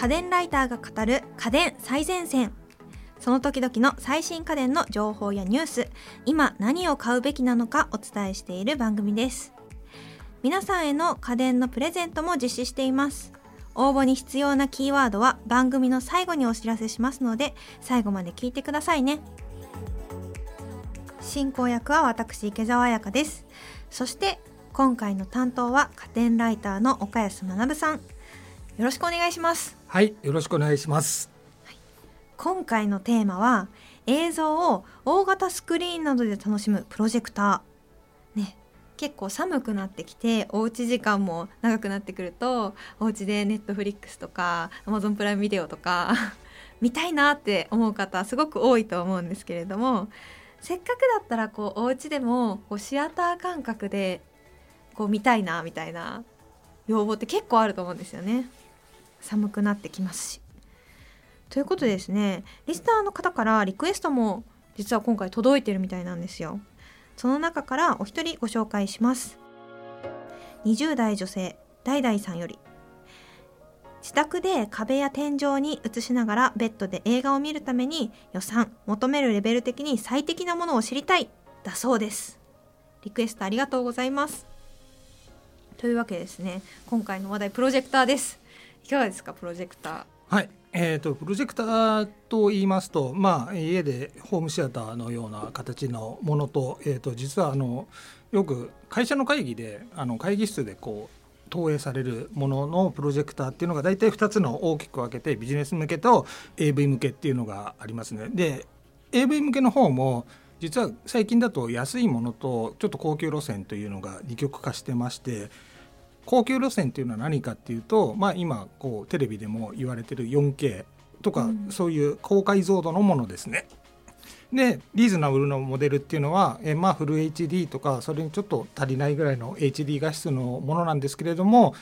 [0.00, 2.54] 家電ライターが語る家電最前線。
[3.18, 5.90] その時々の最新家電の情報やニュース。
[6.24, 9.52] 今何を買うべきなのかお伝えしている番組です。
[10.42, 13.34] 皆さんへの家電のプレゼントも実施しています。
[13.74, 19.20] 応募に必要なキーワードは番組の最後にお知らせしますので最後まで聞いてくださいね。
[21.20, 23.44] 進行役は私池澤彩香です。
[23.90, 24.40] そして
[24.72, 28.00] 今回の担当は家電ライターの岡安学さん。
[28.76, 29.76] よろしくお願いします。
[29.86, 31.30] はいよろしくお願いします。
[32.36, 33.68] 今回のテーマは
[34.06, 38.40] 映像を大型スクリーンなどで楽しむプロジェクター。
[38.40, 38.56] ね。
[38.96, 46.12] 結構寒くなってきておうち時間も長くなってくるとお家でネットフリックスとかアマゾンプライムビデオとか
[46.82, 50.08] 見たいなって思う方すごく多いと思うんですけれども
[50.60, 54.20] せっかくだったらこうお家でもこうシアター感覚で
[54.94, 56.22] こう見たいなみたいな
[56.86, 58.50] 要望って結構あると思うんですよね
[59.20, 60.40] 寒くなってきますし。
[61.48, 64.44] ということでですねリスナーの方からリクエストも
[64.76, 66.60] 実は今回届いてるみたいなんですよ。
[67.16, 69.38] その中からお一人ご紹介します。
[70.64, 72.58] 20代女性ダイさんより。
[74.00, 81.28] 自宅で壁や天井に映しながらベッドで映画を見るために予算求めるレベル的に最適なものを知りたい。
[81.62, 82.38] だそうです。
[83.02, 84.46] リクエストありがとうございます。
[85.76, 88.38] というわけですね今回の話題プロジェクターです。
[88.84, 97.88] いかがですかプロジェクターはいえーと、プロジェクターと言いますと、まあ、家でホームシアターのような形のものと,、えーと、実はあの
[98.30, 101.20] よく会社の会議であの会議室でこう
[101.50, 106.24] 投影されるもののプロジェクターっていうのが大体2つの大きく分けてビジネス向けと
[106.56, 108.28] AV 向けっていうのがありますね。
[108.32, 108.66] で
[109.10, 110.24] AV 向けの方も
[110.60, 115.50] 実は最近だと安いものとちょっと高級路線というのが二極化してまして
[116.26, 120.84] 高級路線っていうのは何かっていうと、まあ、今こうテレビでも言われてる 4K
[121.22, 123.66] とか、うん、そういう高解像度のものですね。
[124.52, 131.74] でリーズナブルのモデルっていうのは、えまあ、フル HD とかそれにちょっと足りないぐらいの HD 画質のものなんですけれども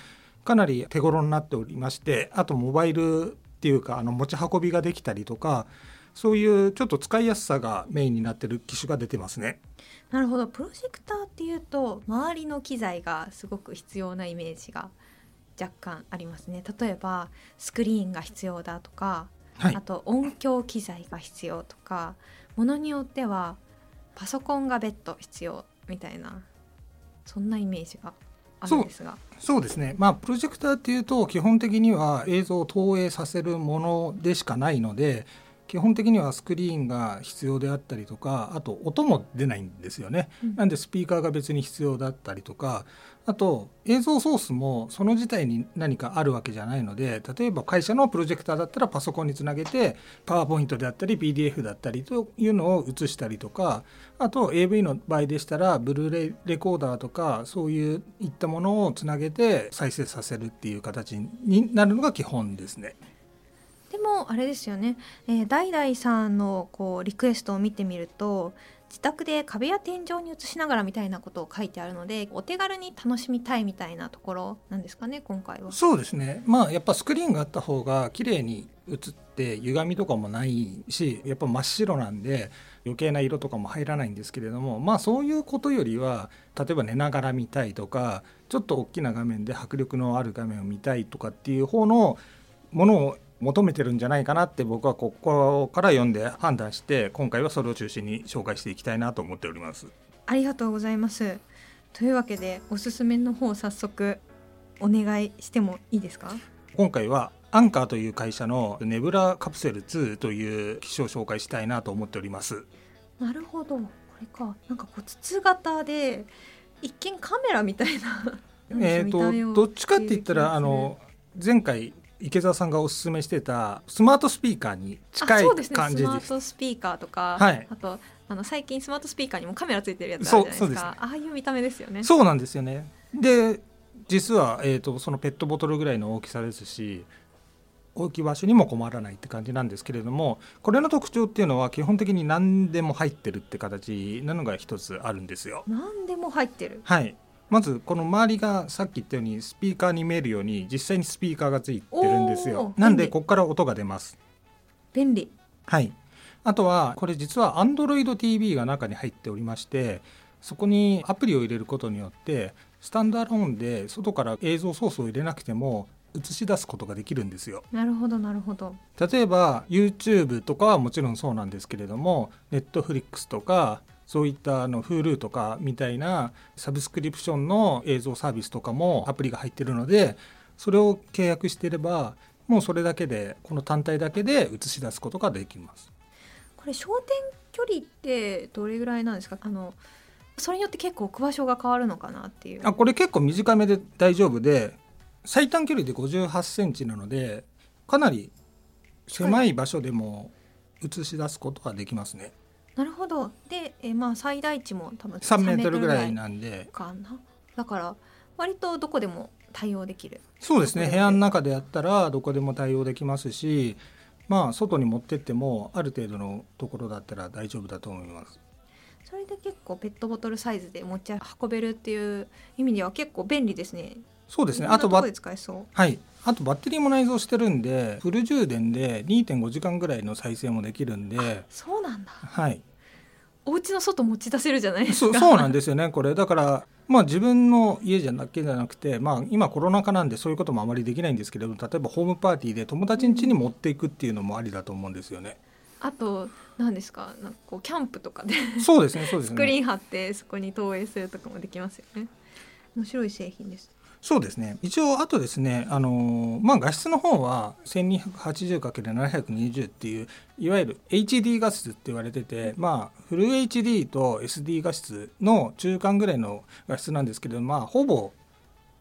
[0.44, 5.66] かなり手頃になっておりましてあとモバイルっていうかあの持ち運びができたりとか
[6.18, 9.60] そういうちょっと使いやすさがメインになってる機種が出てますね。
[10.10, 14.90] なるほどプロジェクターっていうと周りの機材がすごく必要なイメージが
[15.60, 16.64] 若干ありますね。
[16.80, 22.16] 例えばスクリーンが必要だとか、はい、あと音響機材が必要とか
[22.56, 23.56] ものによっては
[24.16, 26.42] パソコンが別途必要みたいな
[27.26, 28.12] そんなイメージが
[28.58, 35.24] あるんですがそうですねまあプロジェクターっていうと基本的には映像を投影させるものでしかないので
[35.68, 42.86] 基本的にはスクリーンが必要であったりとかあと音も出ないんですよね、うん、なんでスピーカーが別に必要だったりとか
[43.26, 53.84] あと映像ソースもその自体に何かあるわけじゃないので例えば会社のプロジェクターだったらパソコンにつなげてパワーポイントであったり PDF だったりというのを映したりとか
[54.18, 62.96] あと AV の場合でしたらブルーレイレコーダーとかそういういったものをつなげて再生させるっていう形になるのが基本ですね。
[64.08, 64.96] もあれですよね、
[65.26, 68.52] えー、ダイさんのこうリクエストを見てみると
[68.88, 75.72] 自宅で壁や天井に映しながらみたいなことを書いてあるのでお手軽に楽しみたいみたいなところなんですかね今回は。
[75.72, 82.50] そうですねまあやっぱスクリーンがあった方が綺麗に映って歪みとかもないしやっぱ真っ白なんで
[82.86, 92.16] 余計な色とかも入らないんですけれどもまあそういうことよりは例えば寝ながら見たいとかちょっと大きな画面で迫力のある画面を見たいとかっていう方の
[92.72, 99.86] ものを求めてるんじゃないかなって僕はここから読んで判断して今回はそれを中心に紹介していきたいなと思っております。
[100.26, 101.38] ありがとうございます。
[101.92, 104.18] というわけでおすすめの方早速
[104.80, 106.32] お願いしてもいいですか？
[106.76, 112.66] 今回はアンカーという会社のネブラカプセル2という機種を紹介したいなと思っております。
[113.20, 113.76] なるほど。
[113.78, 113.82] こ
[114.20, 114.54] れか。
[114.68, 116.24] なんかこう筒型で
[116.82, 118.38] 一見カメラみたいな
[118.80, 120.98] えっと どっちかって言ったらあの
[121.42, 127.98] 前回池澤さんがおすすめしてたスマートスピーカーに近い感じです、ね、スマートスピーカーとか、はい、あと
[128.28, 130.96] あの最近スマートスピーカーにもカメラついてるやつあるじゃないですか。
[130.98, 132.02] ああいう見た目ですよね。
[132.02, 132.90] そうなんですよね。
[133.14, 133.60] で
[134.08, 137.04] 実は、えーと、そのペットボトルぐらいの大きさですし
[137.94, 145.64] 置き場所にも困らないって感じなんですけれどもこれの特徴っていうのは基本的に何でも入ってるって形なのが一つあるんですよ。
[145.66, 146.80] 何でも入ってる。
[146.84, 147.14] はい
[147.50, 152.74] まずこの周りがさっき言ったようにスピーカーに見えるように実際にスピーカーがついてるんですよ。
[152.76, 154.18] なんでここから音が出ます。
[154.92, 155.30] 便利。
[155.66, 155.92] はい。
[156.44, 160.00] あとはこれ実は Android TV が中に入っておりまして
[160.40, 167.64] そこにアプリを入れることによってスタンドアローンで外から映像ソースを入れなくても映し出すことができるんですよ。
[167.72, 168.74] なるほどなるほど。
[168.98, 180.16] 例えば YouTube とかはもちろんそうなんですけれども Netflix とかそういったあの Hulu とかみたいなサブスクリプションの映像サービスとかもアプリが入ってるので
[180.56, 182.16] それを契約していれば
[182.46, 185.92] もうそれだけでこの単体だけで映し出すことができます。
[186.56, 187.16] これ焦点
[187.52, 189.36] 距離ってどれぐらいなんですか？
[189.42, 189.74] あの
[190.38, 194.74] それによって結構置く場所が変わるのかなっていうあこれ結構短めで大丈夫で
[195.26, 197.44] 最短距離で58センチなので
[197.86, 198.30] かなり
[199.06, 200.30] 狭い場所でも
[200.82, 202.32] 映し出すことができますね。
[202.78, 203.32] なるほど。
[203.48, 206.68] でえまあ最大値も多分3メートルぐらいななんで。
[206.72, 207.18] かな。
[207.56, 207.96] だから
[208.36, 210.20] 割とどこでも対応できる。
[210.38, 210.88] そうですね。
[210.88, 213.76] 部屋の中でやったらどこでも対応できますし
[214.28, 218.38] まあ外に持ってってもある程度のところだったら大丈夫だと思います。
[219.10, 223.96] それで結構ペットボトルサイズで持ち運べるっていう意味では結構便利ですね。
[224.28, 224.68] そうですね。
[224.68, 225.66] あとバで使えそう。
[225.72, 225.98] はい、
[226.28, 232.10] あとバッテリーも内蔵してるんでフル充電で2.5時間ぐらいの再生もできるんで、そうなんだ。
[232.10, 232.60] はい、
[233.46, 235.18] お家の外持ち出せるじゃないですか。
[235.18, 236.14] そうなんですよねこれ。
[236.14, 245.38] だからまあ自分の家じゃだけじゃなくて、まあ、今コロナ禍なんでそういうこともあまりできないんですけれども例えばホームパーティーで友達ん家に持っていくっていうのもありだと思うんですよね。
[245.80, 246.28] あと
[246.58, 247.14] 何ですか？
[247.22, 249.34] なんかこうキャンプとかでそうですねそうですね。
[249.36, 252.06] スクリーン貼ってそこに投影するとかもできますよね。
[252.76, 254.58] 面白い製品ですそうですね。
[254.62, 260.08] 一応あとですねあのまあ画質の方は 1280×720 っていう
[260.38, 268.12] いわゆる HD 画質って言われててまあフル HD と SD 画質の中間ぐらいの画質なんですけどまあほぼ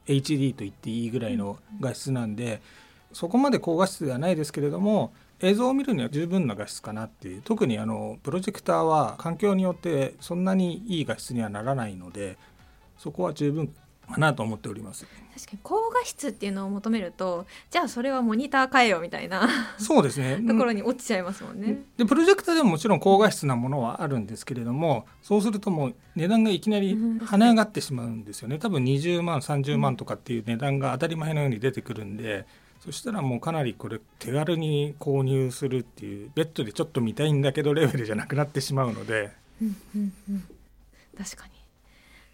[0.08, 2.62] HD と言っていいぐらいの画質なんで、
[3.12, 5.12] そこまで高画質ではないですけれども
[5.42, 7.42] 映像を見るには十分な画質かなっていう。
[7.42, 12.38] 特にあのプロジェクターは環境によってそんなにいい画質にはならないので
[12.98, 13.74] そこは十分
[14.14, 15.06] かなと思っております。
[15.34, 20.42] 確かに高画質っていうのを求めるとじゃあそれはモニター変えよみたいなそうですね。
[20.48, 27.18] ところに落ちちゃいますもんね、でプロジェクターでももちろん高画質なものはあるんですけれどもそうするともう値段がいきなりうん。
[27.20, 28.58] 跳ね上がってしまうんですよね。
[28.58, 32.46] 多分20万30万とかっていう値段が当たり前のように出てくるんで、
[32.84, 39.32] そしたらもうかなりこれ手軽に購入するっていうベッドでちょっと見たいんだけどレベルじゃなくなってしまうので。
[39.62, 40.44] うんうんうん。
[41.18, 41.57] 確かに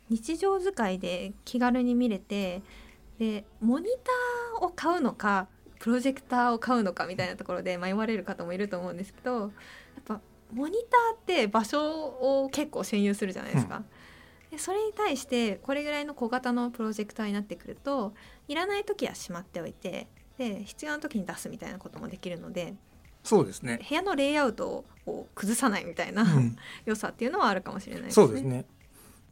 [0.10, 2.62] 日常使いで気軽に見れて
[3.20, 5.48] でモニターを買うのか
[5.80, 9.52] プロジェクターを買うのかみたいなところで迷われる方もいると思うんですけどやっ
[10.06, 10.22] ぱ
[10.54, 13.84] モニターって場所を結構占有するじゃないですか。
[14.52, 18.14] でそれに対してこれぐらいの小型のプロジェクターになってくると
[18.48, 20.08] いらない時はしまっておいて
[20.38, 22.76] で必要な時に出すみたいなこともできるので
[23.24, 28.26] そうですね、部屋のレイアウトを崩さないみたいな、うん 良さっていうのはあるかもしれないですね。
[28.28, 28.66] そうですね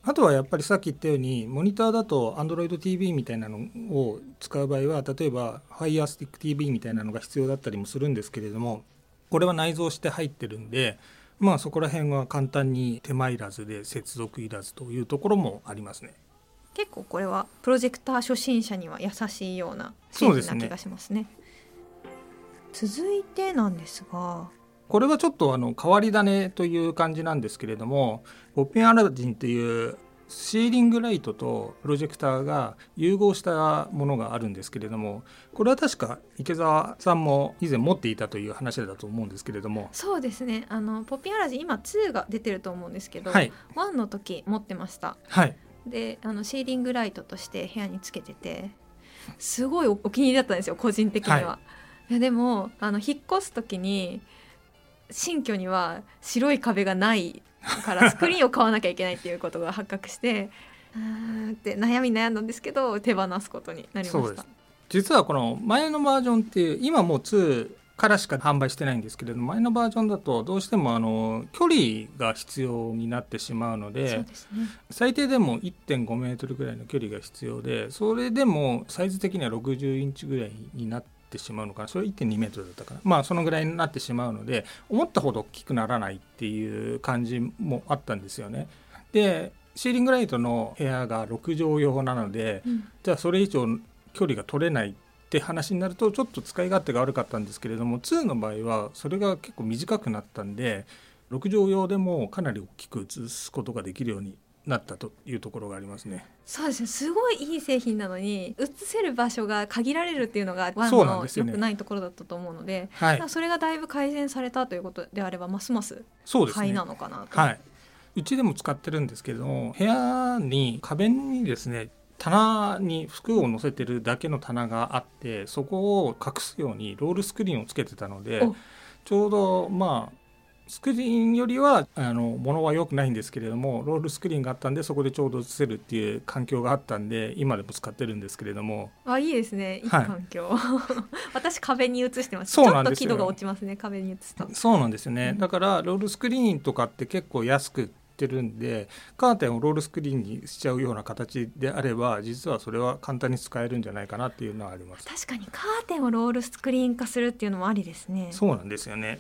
[0.04, 3.60] あとはやっぱりさっき言ったようにモニターだと AndroidTV みたいなの
[3.92, 8.84] を使う場合は例えば FirestickTV みたいなのが必要だったりもするんですけれども
[9.30, 10.98] これは内蔵して入ってるんで
[11.40, 16.14] まあそこら辺は簡単に手間いらずで接続いらずというところもありますね。
[16.74, 21.28] 結構これはプロジェクター初心者には優しいようなな気がしますね。
[22.74, 24.50] 続いてなんですが
[24.92, 29.96] これはちょっとあの変わり種という感じなんですけれどもポッピンアラジンっていう
[30.28, 35.24] シーリングライトとプロジェクターが融合したものがあるんですけれども
[35.54, 39.88] これは確か池澤さんも以前持っていたという話だと思うんですけれども。
[39.94, 40.66] そうですね。
[40.68, 43.54] あのポッピンアラジン今2が出てると思うんですけど、はい。
[43.76, 45.16] 1の時持ってました。
[45.30, 45.56] はい。
[45.88, 48.72] であのシーリングライトとして部屋につけてて
[49.40, 51.60] すごいおお気に入りだったんですよ個人的には。、は
[52.10, 54.22] いやでもあの引っ越す時に
[55.12, 57.42] 新居には白い壁がない
[57.86, 60.50] からスクリーンを買わなきゃいけないっていうことが発覚して
[60.96, 64.48] うーんって悩み悩んだんですけど手放すことになりましたそうです。
[64.90, 74.26] 実はこの前のバージョンっていう今もう2からしか販売してないんですけれども前のバージョンだとどうしてもあの距離が必要になってしまうのでね
[74.90, 81.88] 最低でも1.5メートルぐらいの距離が必要でそれでもサイズ的には60インチぐらいになってしまうのかな。
[81.88, 83.02] それ1.2メートルだったかな。
[83.04, 88.68] まあそのぐらいになってしまうので思ったほど大きくならないっていう感じもあったんですよね。
[89.12, 92.84] でシーリングライトの部屋が6畳用なのでうん。
[93.04, 93.66] じゃあそれ以上
[94.14, 94.94] 距離が取れないっ
[95.30, 100.86] て話になるとちょっと使い勝手が悪かったんですけれども2の場合はそれが結構短くなったんで
[101.32, 104.36] 6畳用でもかなり大きく映すことができるように
[104.66, 106.26] なったというところがありますね。
[106.46, 106.88] そうですね。
[106.88, 113.20] すごいいい製品なのに映せる場所が限られるっていうのがワンの良くないところだったと思うので、はい。
[113.20, 116.62] まあ、それがだいぶ改善されたということであればますますそうですね。
[116.62, 117.40] 買いなのかなと。
[117.40, 117.60] はい、
[118.16, 128.56] うちでも使ってるんですけれども部屋に壁にですね棚に服を載せてるだけの棚があってそこを隠すようにロールスクリーンをつけてたのでお。
[129.06, 130.21] ちょうどまあ
[130.72, 138.90] スクリーンよりはあの物は良くないんですけれどもロールスクリーンがあったんでそこでちょうど映せるっていう環境があったんで今でも使ってるんですけれども。
[139.04, 139.80] あいいですね。
[139.80, 139.86] い。
[139.86, 140.50] いはい環境、
[141.36, 142.54] 私壁に映してます。
[142.54, 143.10] そうなんですよ。
[143.10, 144.48] ちょっと輝度が落ちますね壁に映すと。
[144.54, 145.32] そうなんですよね。
[145.34, 145.40] うん。
[145.40, 148.88] だからロールスクリーンとかって結構安く売ってるんで
[149.18, 155.06] カーテンをロールスクリーンにしちゃうような形であれば実はそれは簡単に使えるんじゃないかなっていうのはあります。
[155.06, 158.30] 確かにカーテンをロールスクリーン化するっていうのもありですね。
[158.32, 159.20] そうなんですよね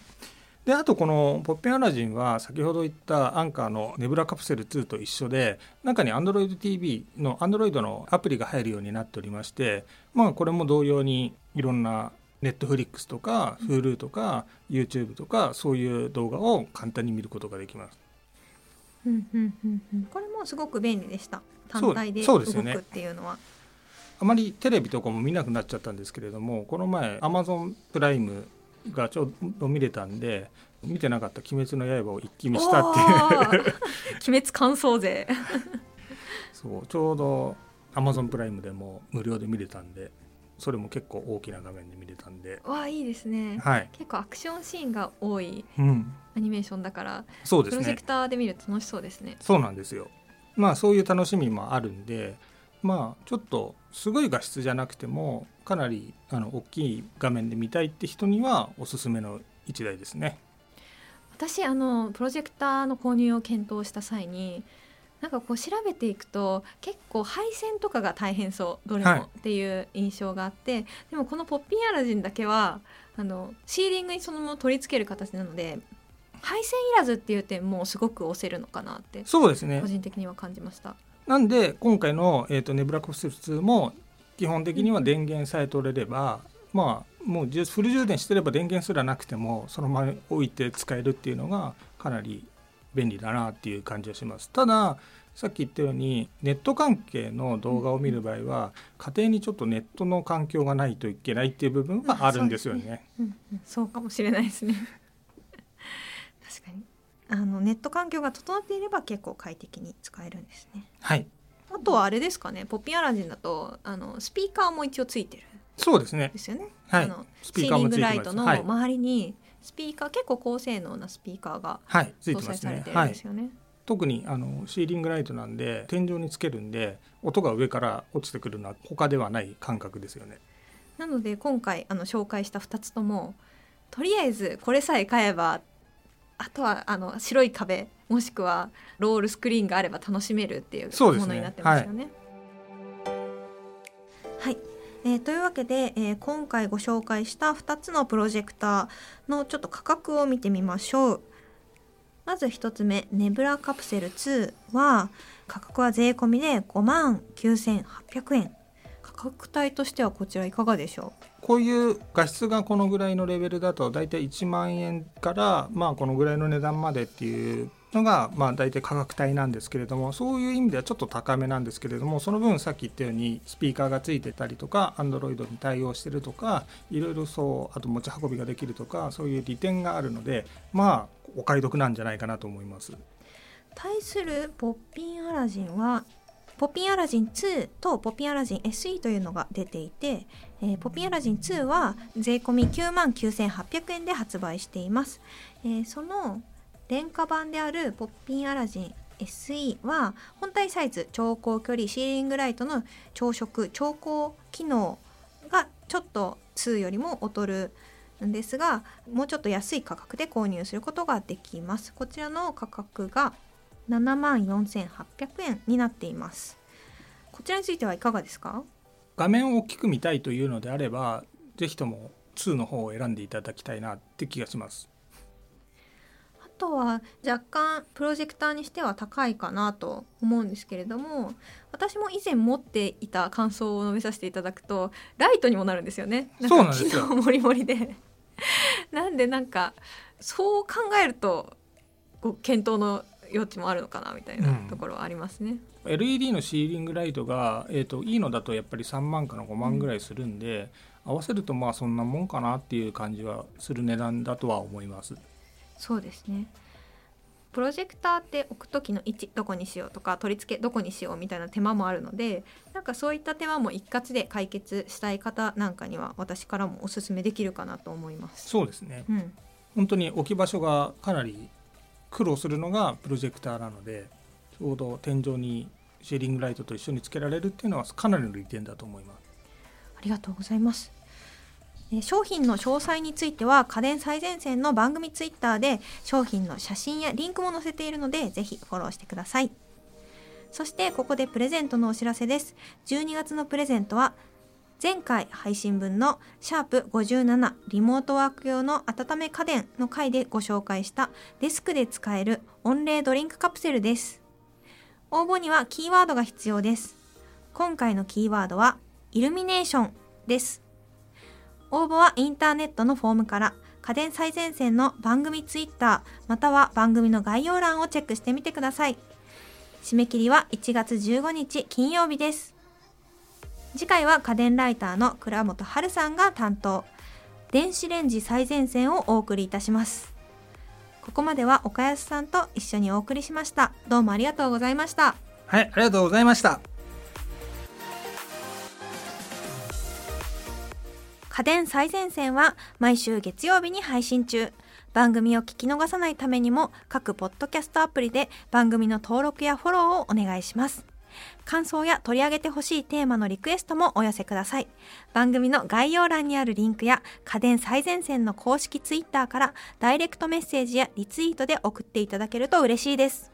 [0.65, 12.11] であとこのポッペンアラジンは先ほど言ったアンカーのネブラカプセル2と一緒で中に AndroidTV の Android のアプリが入るようになっておりましてまあこれも同様にいろんな
[12.43, 17.99] Netflix とか Hulu とか YouTube とかそういう動画を簡単に見ることができます。
[19.05, 20.03] うんうんうんうん。
[20.05, 21.41] これもすごく便利でした。
[21.69, 23.37] 単体で動くっていうのは。
[24.19, 28.47] あまりテレビとかも見なくなっちゃったんですけれどもこの前 Amazon プライム
[28.91, 30.49] がちょうど見れたんで
[30.83, 33.75] 見てなかった「鬼滅の刃」を一気見したっていう。
[34.27, 35.27] 鬼滅感想勢
[36.53, 37.55] そうちょうど
[37.93, 40.11] Amazon プライムでも無料で見れたんで
[40.57, 42.61] それも結構大きな画面で見れたんで。
[42.63, 43.57] わあいいですね。
[43.63, 47.25] はい、結構アクションシーンが多いうん、アニメーションだから。
[47.43, 47.83] そうですね。
[47.83, 49.37] プロジェクターで見ると楽しそうですね。
[49.39, 50.07] そうなんですよ。
[50.55, 52.37] まあそういう楽しみもあるんで
[52.81, 60.37] まあちょっとすごい画質じゃなくてもかなりあの大きい画面で見たいって人にはおすすめの一台ですね。
[61.37, 64.63] 私あのプロジェクターの購入を検討した際に
[65.21, 68.89] なんかこう調べていくと結構配線とかが大変そう。
[68.89, 69.19] どれはい。
[69.19, 72.79] もっていう印象があって、でもこのポッピンアラジンだけは
[73.17, 75.79] あのシーリングにそのまま取り付ける形なので
[76.41, 79.79] 配線いらずっていう点もすごく押せるのかなってそうですね。
[79.81, 80.95] 個人的には感じました。
[81.27, 83.93] なんで今回の、えー、とネブラコプセル2も
[84.37, 86.39] 基本的には電源さえ取れれば、
[86.73, 92.45] まあもうフル充電してれば電源すらなくてもそのまま置いて使えるっていうのがかなり
[92.93, 94.49] 便利だなっていう感じはします。
[94.49, 94.97] ただ
[95.35, 102.81] さっき言ったようにネット関係の動画を見る場合は家庭にちょっとネットの環境がないといけないっていう部分はあるんですよね。
[102.81, 104.75] あそうですうんうんそうかもしれないですね。
[106.47, 106.83] 確かに。
[107.29, 110.85] あのネット環境が整っていれば結構快適に使えるんですね。
[111.01, 111.27] はい
[111.73, 115.43] あとはあれですかねポッピンアラジンだとあのスピーカーも一応ついてる。
[115.43, 115.45] ん
[115.77, 116.29] そうですね。
[116.33, 117.05] ですよね、はい。
[117.05, 123.49] あのスシーリングピーカーもついてライトの周りにスピーカー結構高性能なスピーカーが搭てます載されてるんですよね、
[123.85, 130.39] 特にあのシーリングライトなんで天井につけるんで音が上から落ちてくるのは他ではない感覚ですよね。
[130.97, 133.33] なので今回あの紹介した2つとも
[133.89, 135.61] とりあえずこれさえ買えば
[136.37, 142.09] あとはあの白い壁もしくはロールスクリーンがあれば楽しめるっていうものになってますよね。
[144.39, 144.57] はい、
[145.05, 151.21] えーというわけで、えー今回ご紹介した2つのプロジェクターのちょっと価格を見てみましょう。
[152.25, 155.09] まず1つ目ネブラカプセル2は
[155.47, 158.55] 価格は税込みで5万9800円
[159.01, 182.93] 価格帯としてはこちらいかがでしょこういう画質がこのぐらいのレベルだと大体1万円からまあこのぐらいの値段までっていうのがまあ大体価格帯なんですけれどもそういう意味ではちょっと高めなんですけれどもその分さっき言ったようにスピーカーがついてたりとか Android に対応してるとかいろいろそうあと持ち運びができるとかそういう利点があるのでまあお買い得なんじゃないかなと思います。
[183.73, 186.03] 対するポッピンアラジンは
[186.57, 190.27] ポッピンアラジン2とポッピンアラジン SE というのが出ていて、
[190.61, 195.21] えーポッピンアラジン2は税込み9万9800円で発売しています、
[195.63, 196.41] えーその
[196.91, 202.83] 廉価版であるポッピンアラジン SE は本体サイズ超高距離シーリングライトの
[203.13, 204.99] 朝食超高機能
[205.49, 207.71] がちょっと2よりも劣る。
[208.21, 211.93] んですがもうちょっと安い価格で購入することができます。
[211.93, 213.33] こちらの価格が
[213.89, 214.89] 7万4800
[215.39, 216.59] 円になっています。
[217.31, 218.63] こちらについてはいかがですか？
[219.15, 221.23] 画面を大きく見たいというのであれば
[221.55, 224.89] ぜひとも2の方を選んでいただきたいなって気がします。
[226.61, 231.33] あとは若干プロジェクターにしては高いかなと思うんですけれども
[231.71, 236.29] 私も以前持っていた感想を述べさせていただくとライトにもなるんですよね。
[236.47, 236.89] そうなんですよ。
[236.89, 237.95] 機能もりもりで。
[238.91, 239.73] なんでなんか
[240.19, 241.57] そう考えると
[242.21, 250.69] こう検討の余地もあるのかなみたいなところはありますね、LED のシーリングライトが、えー、といいのだとやっぱり3万から5万ぐらいするんで、
[251.05, 255.15] 合わせるとまあそんなもんかなっていう感じはする値段だとは思います。
[255.81, 256.45] そうですね
[257.51, 268.47] プロジェクターって置く時の位置どこにしようとか取り付けどこにしようみたいな手間もあるのでなんかそういった手間も一括で解決したい方なんかには私からもおすすめできるかなと思います。
[268.47, 269.33] そうですねうん、
[269.75, 271.49] 本当に置き場所がかなり
[272.11, 274.07] 苦労するのがプロジェクターなので
[274.57, 275.67] ちょうど天井に
[276.01, 279.17] シェーリングライトと一緒につけられるっていうのはかなりの利点だと思います
[279.97, 281.00] ありがとうございます。
[281.99, 289.51] 商品の詳細については家電最前線の番組ツイッターで商品の写真やリンクも載せているのでぜひフォローしてください。
[290.51, 292.55] そしてここでプレゼントのお知らせです。
[292.85, 294.13] 12月のプレゼントは
[294.81, 304.21] 前回配信分のシャープ57リモートワーク用の温め家電の回でご紹介したデスクで使える温冷ドリンクカプセルです。
[305.11, 306.95] 応募にはキーワードが必要です。
[307.53, 308.77] 今回のキーワードは
[309.11, 309.93] イルミネーション
[310.25, 310.70] です。
[311.71, 318.97] 応募はインターネットのフォームから家電最前線の番組ツイッターまたは番組の概要欄をチェックしてみてください。
[319.83, 322.53] 締め切りは1月15日金曜日です。
[323.75, 326.83] 次回は家電ライターの倉本春さんが担当。
[327.51, 330.13] 電子レンジ最前線をお送りいたします。
[331.01, 333.71] ここまでは岡安さんと一緒にお送りしました。
[333.87, 335.15] どうもありがとうございました。
[335.51, 336.61] はいありがとうございました
[341.33, 344.51] 家電最前線は毎週月曜日に配信中。
[344.91, 350.85] 番組を聞き逃さないためにも各ポッドキャストアプリで番組の登録やフォローをお願いします。
[351.45, 354.67] 感想や取り上げてほしいテーマのリクエストもお寄せください。
[355.13, 363.31] 番組の概要欄にあるリンクや家電最前線の公式ツイッターからダイレクトメッセージやリツイートで送っていただけると嬉しいです。